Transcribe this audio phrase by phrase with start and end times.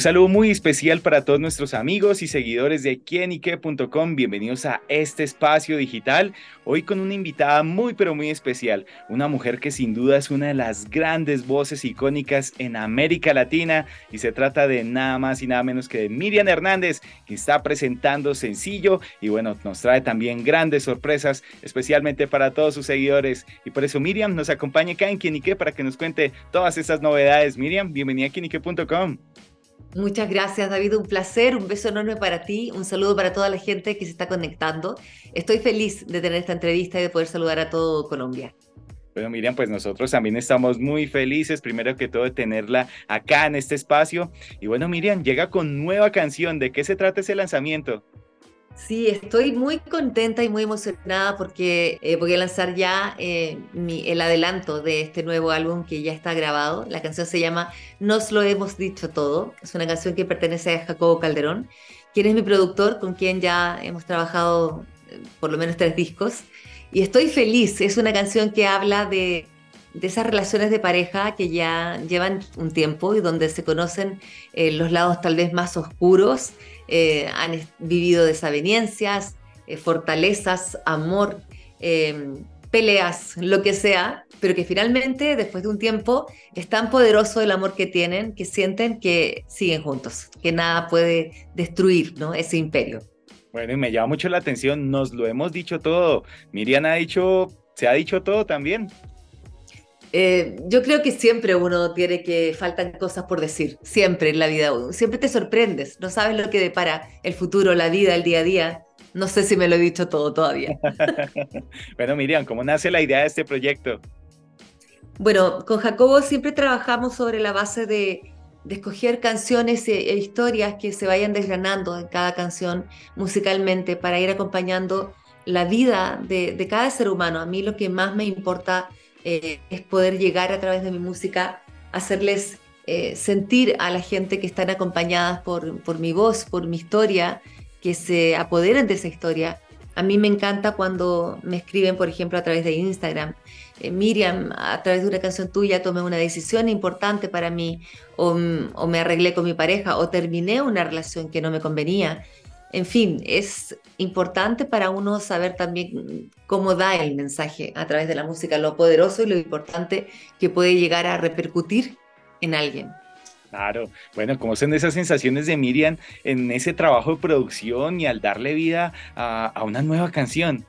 [0.00, 4.16] Un saludo muy especial para todos nuestros amigos y seguidores de quienique.com.
[4.16, 6.32] Bienvenidos a este espacio digital.
[6.64, 10.46] Hoy con una invitada muy pero muy especial, una mujer que sin duda es una
[10.46, 15.46] de las grandes voces icónicas en América Latina y se trata de nada más y
[15.46, 20.44] nada menos que de Miriam Hernández, que está presentando sencillo y bueno, nos trae también
[20.44, 23.44] grandes sorpresas, especialmente para todos sus seguidores.
[23.66, 27.02] Y por eso Miriam nos acompaña acá en Quienique para que nos cuente todas estas
[27.02, 27.58] novedades.
[27.58, 29.18] Miriam, bienvenida a quienique.com.
[29.94, 30.96] Muchas gracias, David.
[30.96, 34.12] Un placer, un beso enorme para ti, un saludo para toda la gente que se
[34.12, 34.94] está conectando.
[35.34, 38.54] Estoy feliz de tener esta entrevista y de poder saludar a todo Colombia.
[39.14, 43.56] Bueno, Miriam, pues nosotros también estamos muy felices, primero que todo, de tenerla acá en
[43.56, 44.30] este espacio.
[44.60, 46.60] Y bueno, Miriam, llega con nueva canción.
[46.60, 48.04] ¿De qué se trata ese lanzamiento?
[48.74, 54.20] Sí, estoy muy contenta y muy emocionada porque eh, voy a lanzar ya eh, el
[54.20, 56.86] adelanto de este nuevo álbum que ya está grabado.
[56.88, 59.54] La canción se llama Nos lo hemos dicho todo.
[59.62, 61.68] Es una canción que pertenece a Jacobo Calderón,
[62.14, 66.44] quien es mi productor, con quien ya hemos trabajado eh, por lo menos tres discos.
[66.90, 67.80] Y estoy feliz.
[67.80, 69.46] Es una canción que habla de,
[69.92, 74.20] de esas relaciones de pareja que ya llevan un tiempo y donde se conocen
[74.54, 76.52] los lados tal vez más oscuros
[76.90, 81.40] eh, han vivido desavenencias, eh, fortalezas, amor,
[81.78, 87.40] em, peleas, lo que sea, pero que finalmente, después de un tiempo, es tan poderoso
[87.40, 92.34] el amor que tienen que sienten que siguen juntos, que nada puede destruir ¿no?
[92.34, 93.00] ese imperio.
[93.52, 96.24] Bueno, y me llama mucho la atención, nos lo hemos dicho todo.
[96.52, 98.88] Miriam ha dicho, se ha dicho todo también.
[100.12, 104.48] Eh, yo creo que siempre uno tiene que faltan cosas por decir, siempre en la
[104.48, 104.72] vida.
[104.92, 108.42] Siempre te sorprendes, no sabes lo que depara el futuro, la vida, el día a
[108.42, 108.84] día.
[109.14, 110.78] No sé si me lo he dicho todo todavía.
[111.96, 114.00] bueno, Miriam, ¿cómo nace la idea de este proyecto?
[115.18, 118.22] Bueno, con Jacobo siempre trabajamos sobre la base de,
[118.68, 124.30] escoger canciones e, e, historias que se vayan desgranando en cada canción musicalmente para ir
[124.30, 125.12] acompañando
[125.44, 127.40] la vida de, de cada ser humano.
[127.40, 128.88] A mí lo que más me importa
[129.24, 134.40] eh, es poder llegar a través de mi música, hacerles eh, sentir a la gente
[134.40, 137.40] que están acompañadas por, por mi voz, por mi historia,
[137.80, 139.60] que se apoderen de esa historia.
[139.94, 143.34] A mí me encanta cuando me escriben, por ejemplo, a través de Instagram,
[143.80, 147.80] eh, Miriam, a través de una canción tuya tomé una decisión importante para mí,
[148.16, 148.36] o,
[148.74, 152.24] o, me arreglé con mi pareja, o terminé una relación que no me convenía.
[152.72, 158.14] En fin, es importante para uno saber también cómo da el mensaje a través de
[158.14, 160.06] la música, lo poderoso y lo importante
[160.38, 161.96] que puede llegar a repercutir
[162.40, 162.90] en alguien.
[163.50, 168.20] Claro, bueno, ¿cómo son esas sensaciones de Miriam en ese trabajo de producción y al
[168.20, 170.64] darle vida a, una nueva canción?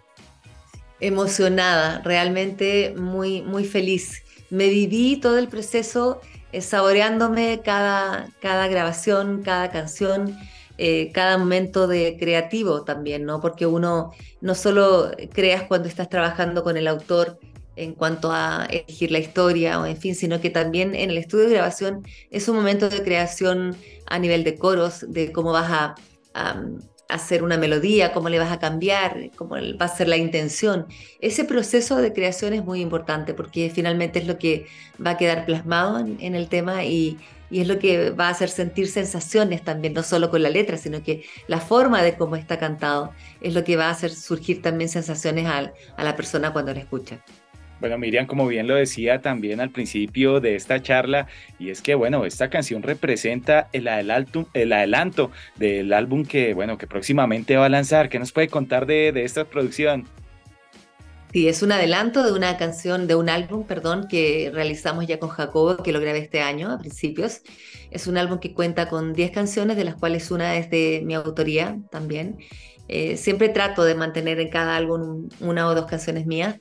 [0.99, 4.23] Emocionada, realmente muy, muy feliz.
[4.49, 10.35] Me viví todo el proceso eh, saboreándome cada, cada grabación, cada canción
[10.77, 13.41] eh, cada momento de creativo también, ¿no?
[13.41, 14.11] Porque uno
[14.41, 17.39] no solo creas cuando estás trabajando con el autor
[17.75, 21.45] en cuanto a elegir la historia o en fin, sino que también en el estudio
[21.45, 23.75] de grabación es un momento de creación
[24.07, 25.95] a nivel de coros, de cómo vas a,
[26.33, 26.63] a
[27.07, 30.87] hacer una melodía, cómo le vas a cambiar, cómo va a ser la intención.
[31.19, 34.67] Ese proceso de creación es muy importante porque finalmente es lo que
[35.03, 37.17] va a quedar plasmado en el tema y,
[37.51, 40.77] y es lo que va a hacer sentir sensaciones también, no solo con la letra,
[40.77, 44.61] sino que la forma de cómo está cantado es lo que va a hacer surgir
[44.61, 47.19] también sensaciones a, la persona cuando la escucha.
[47.81, 51.27] Bueno, Miriam, como bien lo decía también al principio de esta charla,
[51.59, 56.77] y es que, bueno, esta canción representa el adelanto, el adelanto del álbum que, bueno,
[56.77, 58.09] que próximamente va a lanzar.
[58.09, 60.05] ¿Qué nos puede contar de esta producción?
[61.33, 65.29] Sí, es un adelanto de una canción, de un álbum, perdón, que realizamos ya con
[65.29, 67.41] Jacobo, que lo grabé este año, a principios.
[67.89, 71.13] Es un álbum que cuenta con 10 canciones, de las cuales una es de mi
[71.13, 72.37] autoría también.
[72.89, 76.57] Eh, siempre trato de mantener en cada álbum una o dos canciones mías.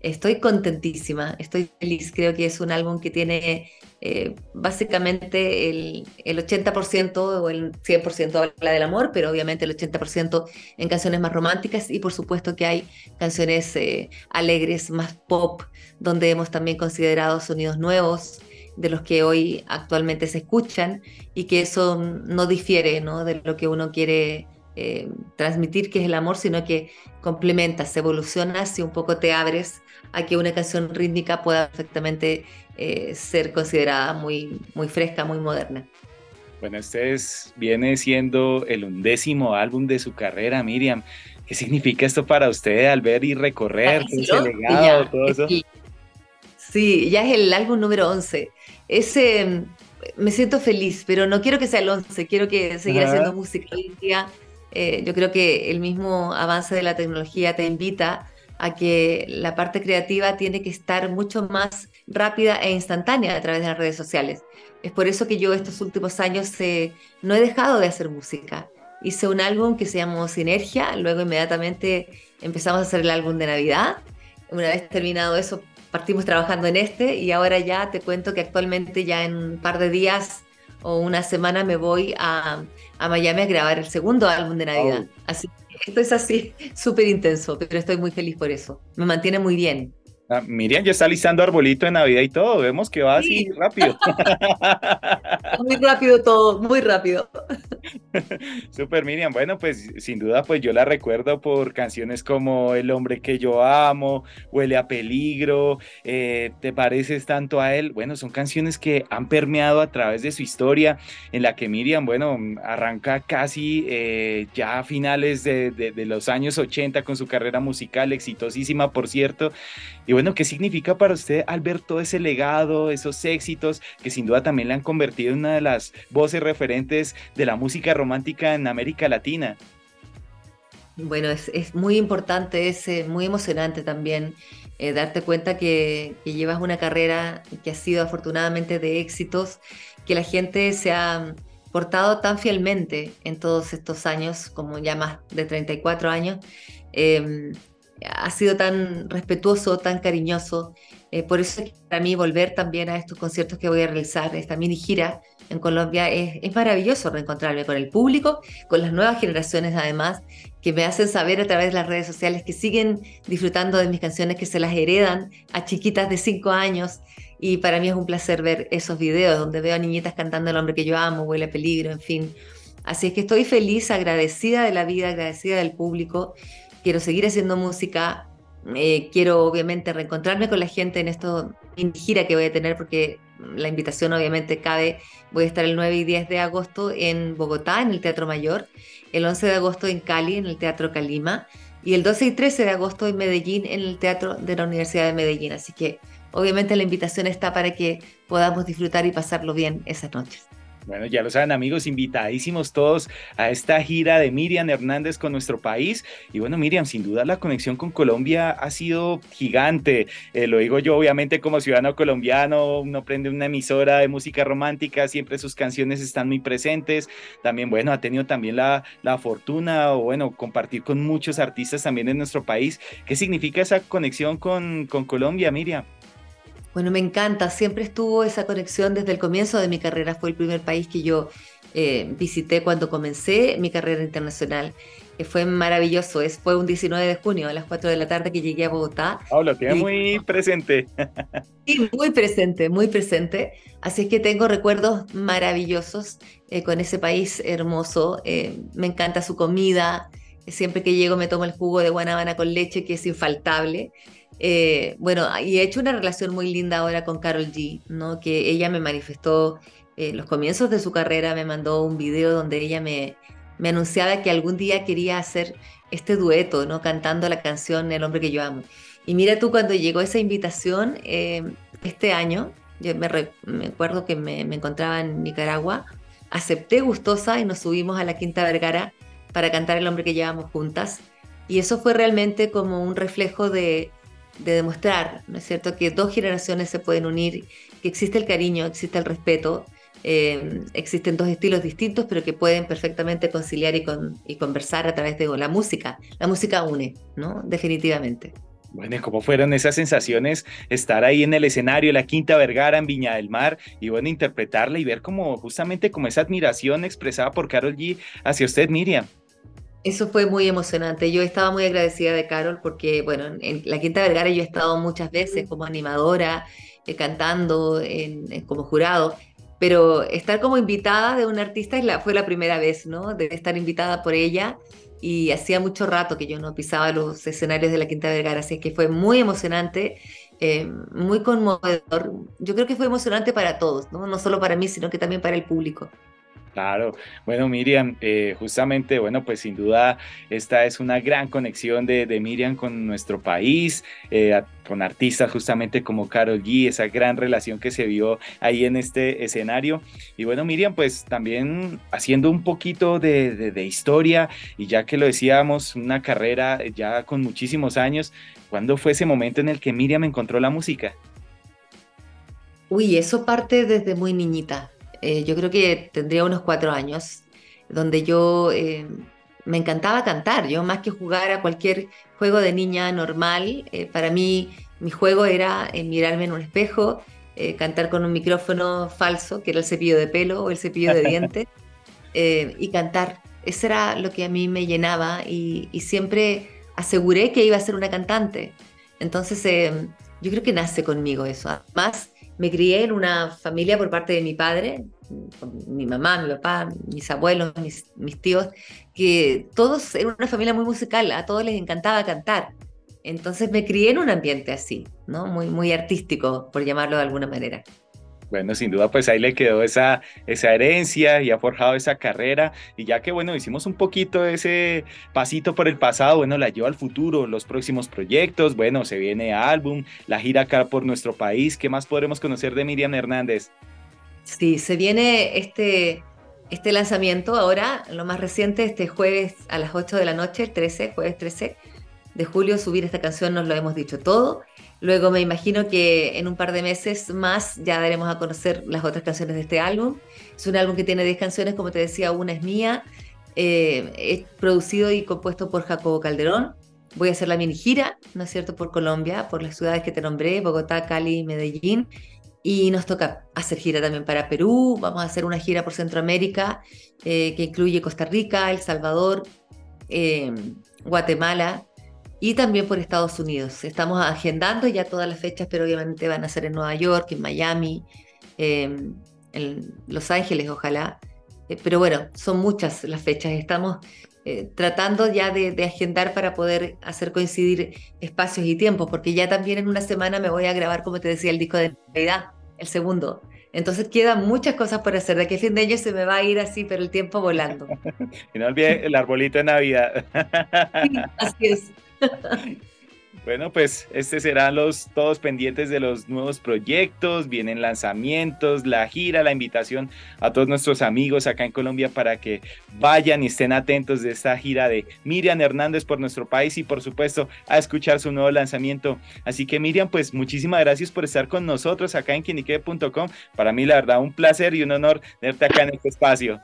[0.00, 2.12] Estoy contentísima, estoy feliz.
[2.14, 3.70] Creo que es un álbum que tiene
[4.02, 10.46] eh, básicamente el, el 80% o el 100% habla del amor, pero obviamente el 80%
[10.78, 12.88] en canciones más románticas y por supuesto que hay
[13.18, 15.62] canciones eh, alegres, más pop,
[15.98, 18.40] donde hemos también considerado sonidos nuevos
[18.76, 21.02] de los que hoy actualmente se escuchan
[21.34, 23.24] y que eso no difiere ¿no?
[23.24, 27.98] de lo que uno quiere eh, transmitir, que es el amor, sino que complementa, se
[27.98, 29.82] evoluciona si un poco te abres
[30.12, 32.46] a que una canción rítmica pueda perfectamente
[32.82, 35.86] eh, ser considerada muy, muy fresca, muy moderna.
[36.60, 37.14] Bueno, este
[37.56, 41.02] viene siendo el undécimo álbum de su carrera, Miriam.
[41.44, 45.46] ¿Qué significa esto para usted al ver y recorrer ese legado, todo eso?
[46.56, 48.48] Sí, ya es el álbum número 11.
[48.88, 49.64] Ese,
[50.16, 53.76] me siento feliz, pero no quiero que sea el 11, quiero que seguir haciendo música.
[54.72, 59.54] Eh, yo creo que el mismo avance de la tecnología te invita a que la
[59.54, 63.96] parte creativa tiene que estar mucho más rápida e instantánea a través de las redes
[63.96, 64.42] sociales.
[64.82, 66.92] Es por eso que yo estos últimos años eh,
[67.22, 68.68] no he dejado de hacer música.
[69.02, 72.08] Hice un álbum que se llamó Sinergia, luego inmediatamente
[72.42, 73.98] empezamos a hacer el álbum de Navidad.
[74.50, 79.04] Una vez terminado eso, partimos trabajando en este y ahora ya te cuento que actualmente
[79.04, 80.42] ya en un par de días
[80.82, 82.64] o una semana me voy a,
[82.98, 85.06] a Miami a grabar el segundo álbum de Navidad.
[85.26, 88.80] Así que esto es así, súper intenso, pero estoy muy feliz por eso.
[88.96, 89.94] Me mantiene muy bien.
[90.32, 92.58] Ah, Miriam ya está listando arbolito de Navidad y todo.
[92.58, 93.98] Vemos que va así rápido.
[95.58, 97.28] muy rápido todo, muy rápido.
[98.70, 99.32] Super Miriam.
[99.32, 103.62] Bueno, pues sin duda, pues yo la recuerdo por canciones como El hombre que yo
[103.64, 107.92] amo, Huele a peligro, eh, Te pareces tanto a él.
[107.92, 110.98] Bueno, son canciones que han permeado a través de su historia,
[111.32, 116.58] en la que Miriam, bueno, arranca casi eh, ya a finales de, de, los años
[116.58, 119.52] 80 con su carrera musical, exitosísima, por cierto.
[120.06, 124.26] Y bueno, ¿qué significa para usted al ver todo ese legado, esos éxitos que sin
[124.26, 128.54] duda también le han convertido en una de las voces referentes de la música romántica
[128.54, 129.56] en América Latina?
[130.96, 134.34] Bueno, es, muy importante, es eh, muy emocionante también
[134.78, 139.60] eh, darte cuenta que, llevas una carrera que ha sido afortunadamente de éxitos,
[140.06, 141.34] que la gente se ha
[141.72, 146.38] portado tan fielmente en todos estos años, como ya más de 34 años.
[146.92, 147.52] Em,
[148.06, 150.74] ha sido tan respetuoso, tan cariñoso.
[151.10, 154.56] Eh, por eso para mí volver también a estos conciertos que voy a realizar, esta
[154.56, 155.20] mini gira
[155.50, 160.22] en Colombia, es, es maravilloso reencontrarme con el público, con las nuevas generaciones además,
[160.62, 164.00] que me hacen saber a través de las redes sociales que siguen disfrutando de mis
[164.00, 167.00] canciones, que se las heredan a chiquitas de 5 años.
[167.38, 170.56] Y para mí es un placer ver esos videos donde veo a niñitas cantando El
[170.56, 172.34] hombre que yo amo, Huele a peligro, en fin.
[172.84, 176.34] Así es que estoy feliz, agradecida de la vida, agradecida del público
[176.82, 178.28] quiero seguir haciendo música,
[178.74, 182.76] eh, quiero obviamente reencontrarme con la gente en esto en gira que voy a tener
[182.76, 183.18] porque
[183.56, 185.00] la invitación obviamente cabe.
[185.30, 188.68] Voy a estar el 9 y 10 de agosto en Bogotá, en el Teatro Mayor,
[189.12, 191.46] el 11 de agosto en Cali, en el Teatro Calima,
[191.82, 195.06] y el 12 y 13 de agosto en Medellín, en el Teatro de la Universidad
[195.06, 195.52] de Medellín.
[195.52, 196.00] Así que
[196.32, 200.46] obviamente la invitación está para que podamos disfrutar y pasarlo bien esas noches.
[200.86, 205.58] Bueno, ya lo saben amigos, invitadísimos todos a esta gira de Miriam Hernández con nuestro
[205.58, 206.04] país.
[206.32, 210.06] Y bueno, Miriam, sin duda la conexión con Colombia ha sido gigante.
[210.32, 215.06] Eh, lo digo yo, obviamente, como ciudadano colombiano, uno prende una emisora de música romántica,
[215.06, 217.08] siempre sus canciones están muy presentes.
[217.42, 222.08] También, bueno, ha tenido también la, la fortuna o bueno, compartir con muchos artistas también
[222.08, 222.80] en nuestro país.
[223.06, 225.84] ¿Qué significa esa conexión con, con Colombia, Miriam?
[226.72, 230.36] Bueno, me encanta, siempre estuvo esa conexión desde el comienzo de mi carrera, fue el
[230.36, 231.28] primer país que yo
[231.74, 234.74] eh, visité cuando comencé mi carrera internacional.
[235.16, 238.32] que fue maravilloso, es, fue un 19 de junio a las 4 de la tarde
[238.32, 239.20] que llegué a Bogotá.
[239.28, 240.86] Oh, lo tiene muy presente.
[241.66, 243.52] Sí, muy presente, muy presente.
[243.80, 246.18] Así es que tengo recuerdos maravillosos
[246.48, 248.20] eh, con ese país hermoso.
[248.24, 250.10] Eh, me encanta su comida.
[250.46, 253.92] Siempre que llego me tomo el jugo de guanábana con leche, que es infaltable.
[254.42, 258.20] Eh, bueno, y he hecho una relación muy linda ahora con Carol G, ¿no?
[258.20, 259.60] Que ella me manifestó
[259.98, 263.16] en los comienzos de su carrera, me mandó un video donde ella me,
[263.58, 265.54] me anunciaba que algún día quería hacer
[265.90, 266.80] este dueto, ¿no?
[266.80, 268.62] Cantando la canción El hombre que yo amo.
[269.04, 271.42] Y mira tú, cuando llegó esa invitación eh,
[271.84, 273.08] este año, yo me,
[273.44, 275.84] me acuerdo que me, me, encontraba en Nicaragua,
[276.30, 278.94] acepté gustosa y nos subimos a la Quinta Vergara
[279.34, 281.00] para cantar El hombre que llevamos juntas.
[281.46, 283.90] Y eso fue realmente como un reflejo de,
[284.44, 287.44] de demostrar, ¿no es cierto?, que dos generaciones se pueden unir,
[287.82, 289.66] que existe el cariño, existe el respeto,
[290.02, 293.84] eh, existen dos estilos distintos, pero que pueden perfectamente conciliar y,
[294.26, 295.98] y conversar a través de la música.
[296.18, 297.42] La música une, ¿no?
[297.44, 298.32] Definitivamente.
[298.72, 303.16] Bueno, ¿cómo fueron esas sensaciones estar ahí en el escenario, la Quinta Vergara en Viña
[303.16, 307.76] del Mar y bueno, interpretarla y ver como justamente como esa admiración expresada por Carol
[307.76, 309.06] G hacia usted, Miriam?
[309.82, 311.10] Eso fue muy emocionante.
[311.10, 314.78] Yo estaba muy agradecida de Carol porque, bueno, en la Quinta Vergara yo he estado
[314.78, 316.46] muchas veces como animadora,
[316.86, 317.80] eh, cantando,
[318.46, 319.16] como jurado,
[319.58, 323.14] pero estar como invitada de una artista es la, fue la primera vez, ¿no?
[323.14, 324.58] De estar invitada por ella
[325.00, 328.60] y hacía mucho rato que yo no pisaba los escenarios de la Quinta Vergara, así
[328.60, 329.96] que fue muy emocionante,
[330.40, 332.12] eh, muy conmovedor.
[332.38, 334.06] Yo creo que fue emocionante para todos, ¿no?
[334.06, 335.90] no solo para mí, sino que también para el público.
[336.52, 339.98] Claro, bueno Miriam, eh, justamente, bueno, pues sin duda
[340.30, 346.08] esta es una gran conexión de, Miriam con nuestro país, eh, con artistas justamente como
[346.08, 349.80] Carol G, esa gran relación que se vio ahí en este escenario.
[350.16, 354.28] Y bueno Miriam, pues también haciendo un poquito de, de historia
[354.58, 358.12] y ya que lo decíamos, una carrera ya con muchísimos años,
[358.48, 360.94] ¿cuándo fue ese momento en el que Miriam encontró la música?
[362.68, 364.70] Uy, eso parte desde muy niñita
[365.02, 367.22] eh, yo creo que tendría unos cuatro años,
[367.68, 368.86] donde yo eh,
[369.44, 370.48] me encantaba cantar.
[370.48, 371.88] Yo más que jugar a cualquier
[372.18, 377.02] juego de niña normal, eh, para mí mi juego era mirarme en un espejo,
[377.56, 381.02] cantar con un micrófono falso, que era el cepillo de pelo o el cepillo de
[381.08, 381.46] dientes,
[382.14, 383.22] y cantar.
[383.46, 387.60] Eso era lo que a mí me llenaba y, y siempre aseguré que iba a
[387.60, 388.52] ser una cantante.
[388.98, 389.42] Entonces,
[390.20, 391.48] yo creo que nace conmigo eso.
[391.48, 392.09] Además,
[392.40, 394.86] me crié en una familia por parte de mi padre,
[395.66, 398.48] mi mamá, mi papá, mis abuelos, mis, tíos,
[398.94, 402.54] que todos eran una familia muy musical, a todos les encantaba cantar.
[403.04, 405.26] Entonces me crié en un ambiente así, ¿no?
[405.26, 407.62] Muy, muy artístico, por llamarlo de alguna manera.
[408.30, 412.52] Bueno, sin duda, pues ahí le quedó esa, esa herencia y ha forjado esa carrera.
[412.76, 416.68] Y ya que, bueno, hicimos un poquito ese pasito por el pasado, bueno, la lleva
[416.68, 421.56] al futuro, los próximos proyectos, bueno, se viene álbum, la gira acá por nuestro país.
[421.56, 423.50] ¿Qué más podremos conocer de Miriam Hernández?
[424.22, 426.04] Sí, se viene este,
[426.50, 430.52] este lanzamiento ahora, lo más reciente, este jueves a las 8 de la noche, el
[430.52, 431.56] 13, jueves 13
[432.14, 434.42] de julio, subir esta canción, nos lo hemos dicho todo.
[434.80, 438.82] Luego me imagino que en un par de meses más ya daremos a conocer las
[438.82, 439.98] otras canciones de este álbum.
[440.34, 442.82] Es un álbum que tiene 10 canciones, como te decía, una es mía.
[443.36, 446.54] Eh, es producido y compuesto por Jacobo Calderón.
[446.96, 449.92] Voy a hacer la mini gira, ¿no es cierto?, por Colombia, por las ciudades que
[449.92, 451.86] te nombré, Bogotá, Cali Medellín.
[452.42, 454.78] Y nos toca hacer gira también para Perú.
[454.80, 456.62] Vamos a hacer una gira por Centroamérica
[457.04, 459.24] eh, que incluye Costa Rica, El Salvador,
[459.90, 460.32] eh,
[460.84, 461.66] Guatemala
[462.20, 463.64] y también por Estados Unidos.
[463.64, 467.22] Estamos agendando ya todas las fechas, pero obviamente van a ser en Nueva York, en
[467.22, 467.82] Miami,
[468.36, 468.94] em,
[469.32, 470.98] en Los Ángeles, ojalá.
[471.48, 473.32] Eh, pero bueno, son muchas las fechas.
[473.32, 473.78] Estamos
[474.26, 479.58] eh, tratando ya de, agendar para poder hacer coincidir espacios y tiempos, porque ya también
[479.58, 482.26] en una semana me voy a grabar, como te decía, el disco de Navidad,
[482.58, 483.22] el segundo.
[483.52, 485.16] Entonces quedan muchas cosas por hacer.
[485.16, 487.20] De aquí a fin de año se me va a ir así, pero el tiempo
[487.20, 487.66] volando.
[488.34, 490.04] y no olvide el arbolito de Navidad.
[491.18, 491.72] así es.
[493.24, 499.22] Bueno, pues este serán los todos pendientes de los nuevos proyectos, vienen lanzamientos, la gira,
[499.22, 499.90] la invitación
[500.20, 502.40] a todos nuestros amigos acá en Colombia para que
[502.78, 506.80] vayan y estén atentos de esta gira de Miriam Hernández por nuestro país y por
[506.80, 508.98] supuesto a escuchar su nuevo lanzamiento.
[509.24, 513.08] Así que Miriam, pues muchísimas gracias por estar con nosotros acá en quinique.com.
[513.36, 516.40] Para mí la verdad un placer y un honor tenerte acá en este espacio.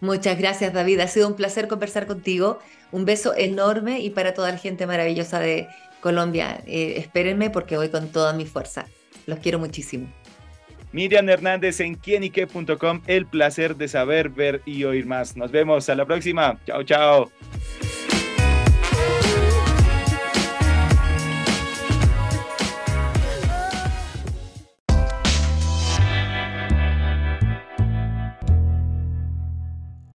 [0.00, 1.00] Muchas gracias, David.
[1.00, 2.58] Ha sido un placer conversar contigo.
[2.90, 5.68] Un beso enorme y para toda la gente maravillosa de
[6.00, 6.62] Colombia.
[6.66, 8.86] Eh, espérenme porque voy con toda mi fuerza.
[9.26, 10.10] Los quiero muchísimo.
[10.92, 13.02] Miriam Hernández en quienique.com.
[13.06, 15.36] El placer de saber, ver y oír más.
[15.36, 15.88] Nos vemos.
[15.88, 16.58] A la próxima.
[16.66, 17.30] Chao, chao.